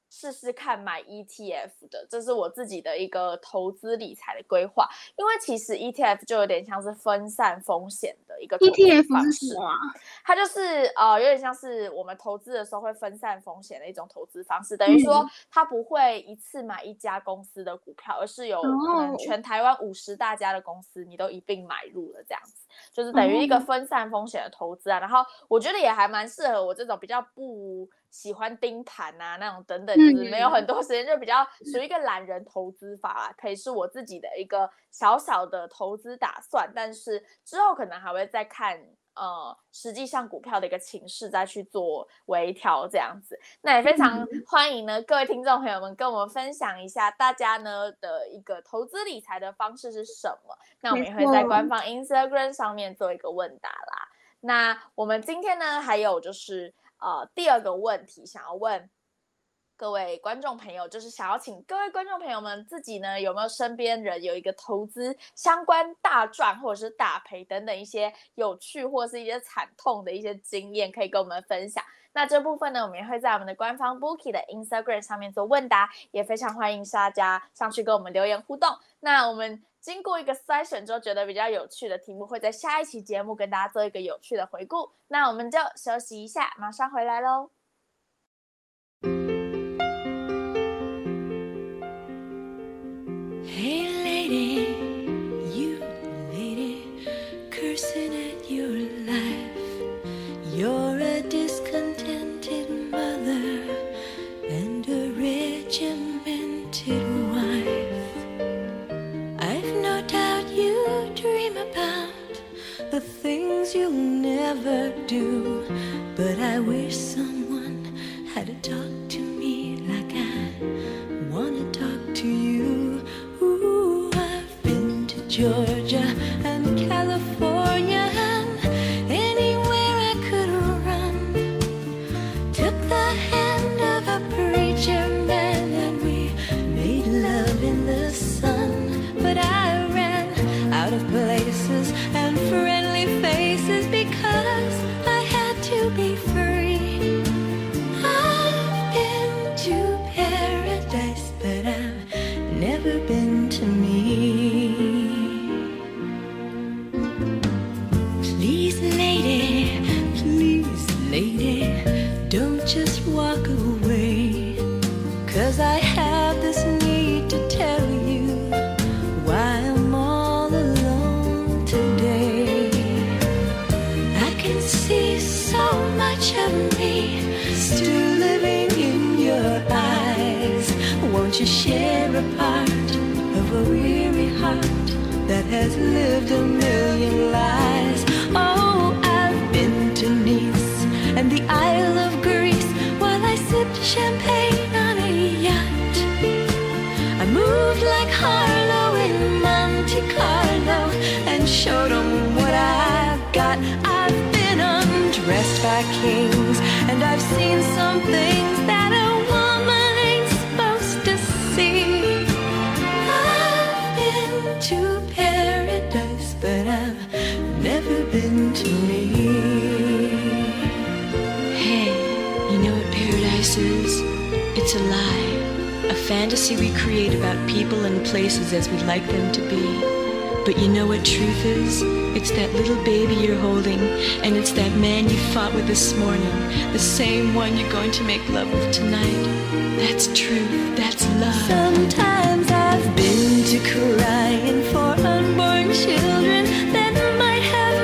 [0.08, 4.88] 试试看买 ETF 的，这是我自己的一个投资理财的规划。
[5.16, 9.74] 因为其实 ETF 就有点像是分散风险的一个 ETF 方式是什么啊？
[10.24, 22.54] 它就是呃，有点像是我们投资的时候会分散风险的一种投资方式，等于说嗯它不会一次买一家公司的股票，而是有可能哦全台湾五十大家的公司你都一并买入了，这样子
[22.92, 25.00] 就是等于一个哦分散风险的投资啊。
[25.00, 38.80] 然后我觉得也还蛮适合我这种比较不喜欢盯盘啊那种等等，就是没有嗯很多时间，就比较属于一个懒人投资法啦，可以是我自己的一个小小的投资打算，但是之后可能还会再看
[39.14, 43.38] 呃实际上股票的一个情势再去做微调这样子。
[43.60, 50.56] 那也非常欢迎呢各位听众朋友们跟我们分享一下大家呢的一个投资理财的方式是什么。
[50.80, 54.08] 那我们也会在官方 Instagram 上面做一个问答啦。
[54.40, 58.88] 那我们今天呢还有就是呃第二个问题想要问。
[59.78, 71.84] 各位观众朋友，就是想要请各位观众朋友们自己呢，有没有身边人有一个投资相关大赚或者是大赔等等一些有趣或是一些惨痛的一些经验，可以跟我们分享。
[72.14, 78.70] 那这部分呢，我们也会在我们的官方 Bookie 的 Instagram 上面做问答，也非常欢迎大家上去跟我们留言互动。
[79.00, 84.90] 那我们经过一个筛选之后，觉得比较有趣的题目，会在下一期节目跟大家做一个有趣的回顾。
[85.06, 87.55] 那我们就休息一下，马上回来喽。
[193.86, 195.12] Champagne on a
[195.46, 195.96] yacht.
[197.22, 200.82] I moved like Harlow in Monte Carlo
[201.30, 203.56] and showed 'em what I've got.
[203.98, 206.58] I've been undressed by kings
[206.88, 211.14] and I've seen some things that a woman supposed to
[211.52, 212.26] see.
[213.22, 214.34] I've been
[214.70, 214.80] to
[215.14, 217.00] paradise, but I've
[217.68, 219.65] never been to me.
[224.76, 225.88] A lie.
[225.88, 229.64] A fantasy we create about people and places as we'd like them to be.
[230.44, 231.82] But you know what truth is?
[232.14, 233.80] It's that little baby you're holding,
[234.24, 236.36] and it's that man you fought with this morning,
[236.72, 239.22] the same one you're going to make love with tonight.
[239.78, 240.76] That's truth.
[240.76, 241.34] That's love.
[241.48, 247.75] Sometimes I've been to crying for unborn children that might have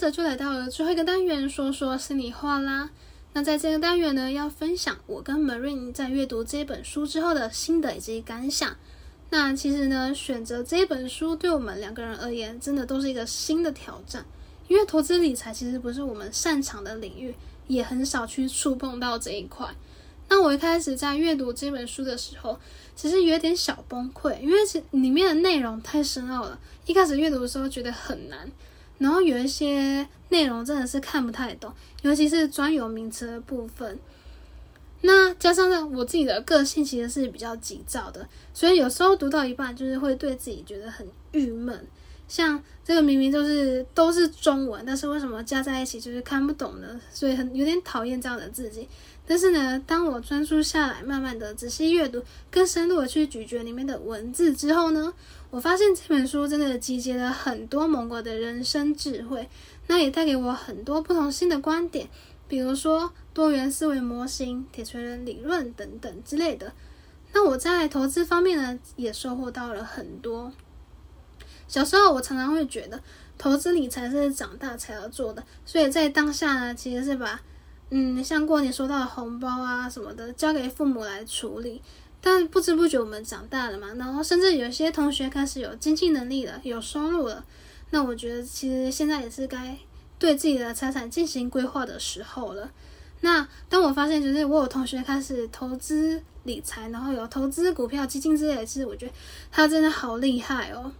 [0.00, 2.88] 着就来到了最后一个单元，说说心里话啦。
[3.34, 8.74] 那在这个单元呢，要分享我跟 Marine 在阅读这本书之后的心得以及感想。
[9.28, 14.24] 那其实呢，选择这本书对我们两个人而言，真的都是一个新的挑战。
[14.68, 17.34] 因为投资理财其实不是我们擅长的领域，
[17.66, 19.68] 也很少去触碰到这一块。
[20.28, 22.58] 那我一开始在阅读这本书的时候，
[22.96, 26.58] 其实有点小崩溃，因为其里面的内容太深奥了。
[26.86, 28.50] 一开始阅读的时候觉得很难，
[29.00, 31.72] 然后有一些内容真的是看不太懂，
[32.02, 33.98] 尤其是专有名词的部分。
[35.00, 41.86] 那加上呢，我自己的个性其实是比较急躁的，所以有时候读到一半，就是会对自己觉得很郁闷。
[42.28, 47.00] 像这个明明就是都是中文，但是为什么加在一起就是看不懂呢？
[47.10, 48.86] 所以很有点讨厌这样的自己。
[49.26, 55.12] 但是呢，当我专注下来，慢慢的仔细阅读，更深入的去咀嚼里面的文字之后呢，
[55.50, 59.48] 我发现这本书真的集结了很多蒙古的人生智慧，
[59.88, 62.08] 那也带给我很多不同新的观点。
[62.46, 66.72] 比如说多元思维模型、铁锤人理论等等之类的。
[67.32, 70.52] 那我在投资方面呢，也收获到了很多。
[71.66, 73.00] 小时候我常常会觉得
[73.36, 77.40] 投资理财是长大才要做的，所以在当下呢，其实是把
[77.90, 81.82] 嗯像过年收到的红包啊什么的交给父母来处理。
[82.20, 87.44] 但不知不觉我们长大了嘛，然后甚至有些同学开始有经济能力了，有收入了。
[87.90, 89.76] 那我觉得其实现在也是该。
[90.20, 92.70] 对自己的财产进行规划的时候了。
[93.22, 99.12] 那当我发现，就是我有同学开始投资理财，然后有投资股票、基金之类的，其实我觉得
[99.50, 100.92] 他真的好厉害哦。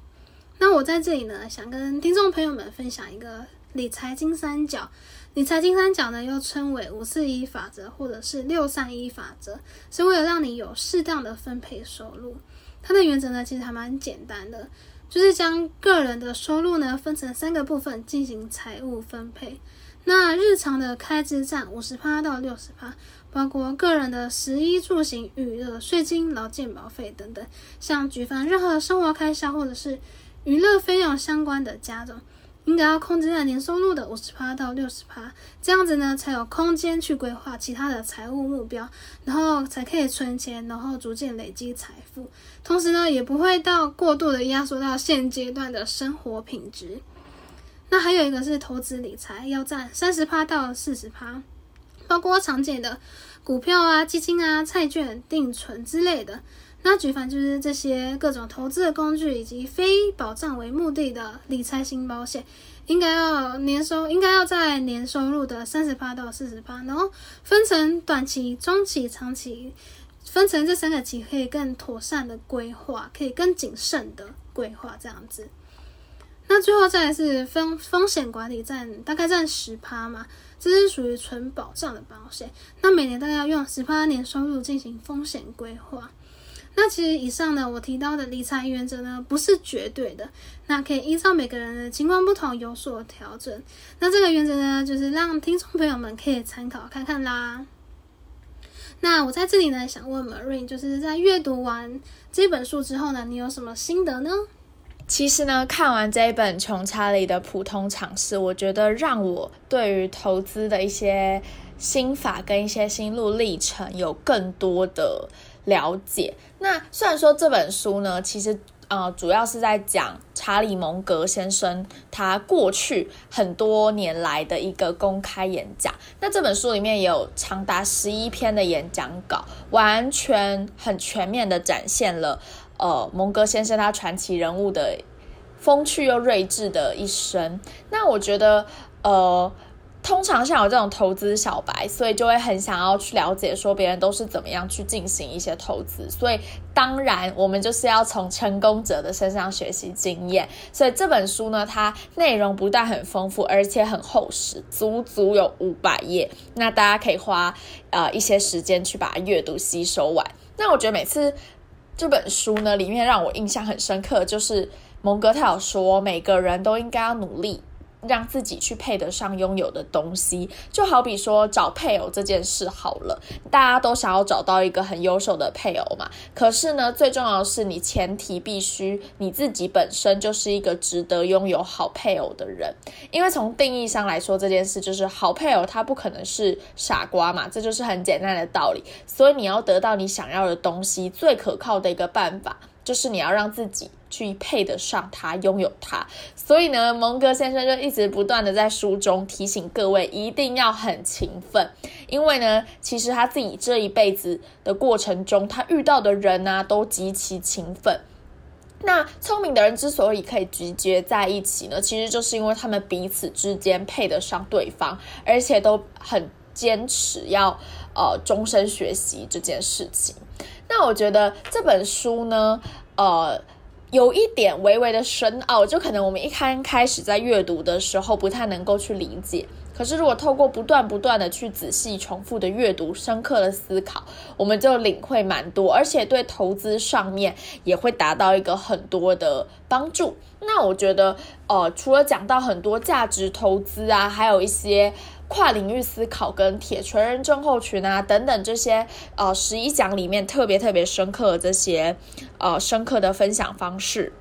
[0.59, 3.45] 那我在这里呢，想跟听众朋友们分享一个
[3.75, 4.91] 理财金三角。
[5.35, 12.37] 理财金三角呢，又称为五四一法则或者是六三一法则，是为了让你有适当的分配收入。
[12.83, 14.68] 它的原则呢，其实还蛮简单的。
[15.09, 19.61] 就是将个人的收入呢分成三个部分进行财务分配。
[20.05, 22.95] 那日常的开支占五十趴到六十趴，
[23.31, 27.45] 包括个人的食衣住行、娱乐、税金、劳健保费等等。
[27.78, 29.99] 像举凡任何生活开销或者是
[30.45, 32.20] 娱乐费用相关的加总。
[32.67, 38.89] 应该要控制在年收入的五十趴到六十趴，这样子呢才有空间去规划其他的财务目标，
[39.25, 42.31] 然后才可以存钱，然后逐渐累积财富。
[42.63, 47.01] 同时呢，也不会到过度的压缩到现阶段的生活品质。
[47.89, 51.43] 那还有一个是投资理财，要占三十趴到四十趴，
[52.07, 52.99] 包括常见的
[53.43, 56.41] 股票啊、基金啊、债券、定存之类的。
[56.83, 62.45] 那举凡就是这些各种投资的工具，以及非保障为目的的理财型保险，
[62.87, 67.12] 应该要年收，应该要在年收入的三十八到四十八，然后
[67.45, 69.74] 分成短期、中期、长期，
[70.24, 75.49] 分成这三个期，可以更妥善的规划，可以更谨慎的规划这样子。
[76.49, 80.26] 那最后再来是风风险管理占大概占十趴嘛，
[80.59, 82.51] 这是属于纯保障的保险，
[82.81, 86.11] 那每年大概要用十趴年收入进行风险规划。
[86.83, 90.26] 那其实以上呢，我提到的理财原则呢，不是绝对的，
[90.66, 93.62] 那可以依照每个人的情况不同有所调整。
[93.99, 97.66] 那这个原则呢，就是让听众朋友们可以参考看看啦。
[99.01, 102.01] 那我在这里呢，想问 Marine，就是在阅读完
[102.33, 104.31] 这本书之后呢，你有什么心得呢？
[105.07, 111.43] 其实呢，看完这一本《穷查理的普通常识》，我觉得让我对于投资的一些
[111.76, 115.28] 心法跟一些心路历程有更多的。
[115.66, 116.35] 了解。
[116.61, 125.93] 那虽然说这本书呢，其实呃主要是在讲查理蒙格先生他过去很多年来的一个公开演讲。
[126.21, 132.39] 那这本书里面也有长达十一篇的演讲稿，完全很全面的展现了
[132.79, 134.99] 呃蒙格先生他传奇人物的
[135.59, 137.59] 风趣又睿智的一生。
[137.91, 138.67] 那我觉得
[139.03, 139.51] 呃。
[140.03, 146.09] 通常像我这种投资小白，所以就会很想要去了解，说别人都是怎么样去进行一些投资。
[146.11, 146.41] 所以
[146.73, 150.49] 当然，我们就是要从成功者的身上学习经验。
[150.73, 156.31] 所以这本书呢，它内容不但很丰富，而且很厚实，足足有五百页。
[156.55, 157.55] 那大家可以花
[157.91, 160.27] 呃一些时间去把它阅读吸收完。
[160.57, 161.35] 那我觉得每次
[161.97, 164.71] 这本书呢，里面让我印象很深刻，就是
[165.03, 167.63] 蒙哥他有说，每个人都应该要努力。
[168.07, 173.21] 让自己去配得上拥有的东西，就好比说找配偶这件事好了，
[173.51, 176.11] 大家都想要找到一个很优秀的配偶嘛。
[176.35, 182.75] 可是呢，最重要的是你前提必须你自己本身就是一个值得拥有好配偶的人，
[183.11, 188.83] 因为从定义上来说，这件事就是好配偶他不可能是傻瓜嘛，这就是很简单的道理。
[189.07, 193.91] 所以你要得到你想要的东西，最可靠的一个办法就是你要让自己。
[194.11, 201.71] 去配得上他，拥有他，所以呢，蒙哥先生就一直不断的在书中提醒各位，一定要很勤奋，
[202.09, 208.01] 因为呢，其实他自己这一辈子的过程中，他遇到的人呢，都极其勤奋。
[208.83, 217.59] 那聪明的人之所以可以集结在一起呢，其实就是因为他们彼此之间配得上对方，而且都很坚持要
[217.95, 220.17] 呃终身学习这件事情。
[220.67, 222.59] 那我觉得这本书呢，
[222.97, 223.43] 呃，
[223.91, 229.45] 有一点微微的深奥，就可能我们一开开始在阅读的时候不太能够去理解。
[229.76, 234.05] 可是，如果透过不断不断的去仔细重复的阅读、深刻的思考，
[234.36, 237.34] 我们就领会蛮多，而且对投资上面
[237.64, 240.16] 也会达到一个很多的帮助。
[240.41, 241.16] 那我觉得，
[241.49, 244.93] 呃，除了讲到很多价值投资啊，还有一些
[245.31, 251.97] 跨领域思考跟铁锤人症候群啊等等这些，呃，十一讲里面特别特别深刻的这些，
[252.39, 254.12] 呃，深刻的分享方式。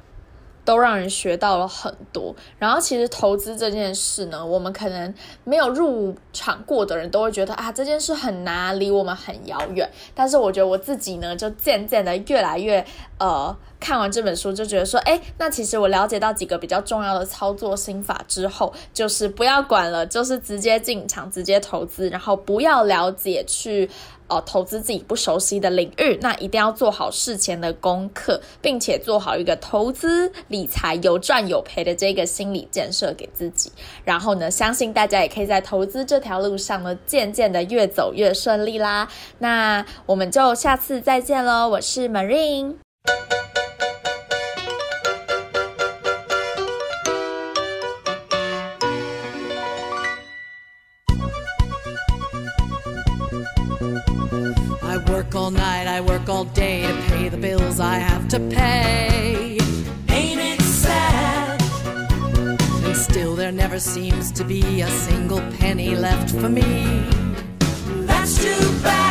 [0.70, 2.36] 都让人学到了很多。
[2.60, 5.12] 然后，其实投资这件事呢，我们可能
[5.44, 9.90] 没有入场过的人都会觉得啊，这件事很难，离我们很遥远。
[10.14, 12.86] 但是，我觉得我自己呢，就渐渐的越来越
[13.18, 23.90] 呃，看完这本书就觉得说，哎，那其实我了解到几个比较重要的操作心法之后，就是不要管了，就是直接进场，直接投资，然后不要了解去。
[24.30, 33.72] 哦，投资自己不熟悉的领域，那一定要做好事前的功课，并且做好一个投资理财有赚有赔的这个心理建设给自己。
[34.04, 39.10] 然后呢，相信大家也可以在投资这条路上呢，渐渐的越走越顺利啦。
[39.40, 42.76] 那我们就下次再见喽，我是 Marine。
[63.80, 67.06] Seems to be a single penny left for me.
[68.06, 69.09] That's too bad.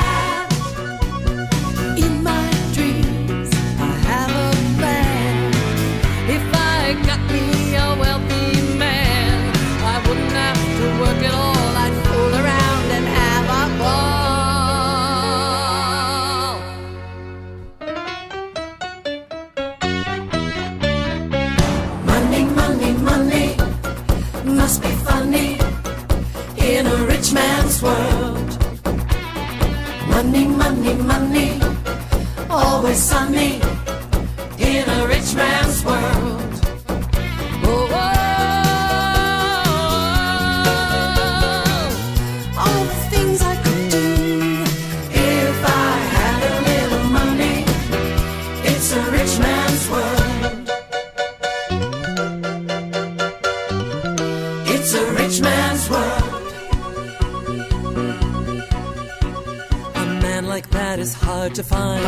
[32.98, 33.67] kiss me.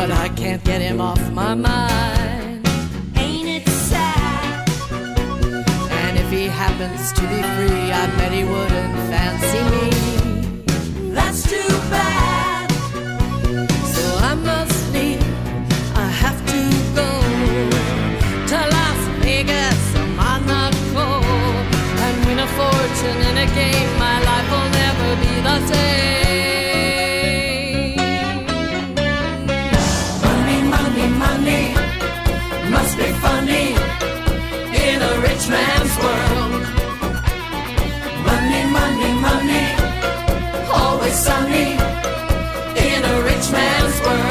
[0.01, 2.67] But I can't get him off my mind.
[3.15, 4.67] Ain't it sad?
[6.01, 9.90] And if he happens to be free, I bet he wouldn't fancy me.
[41.49, 44.30] in a rich man's world.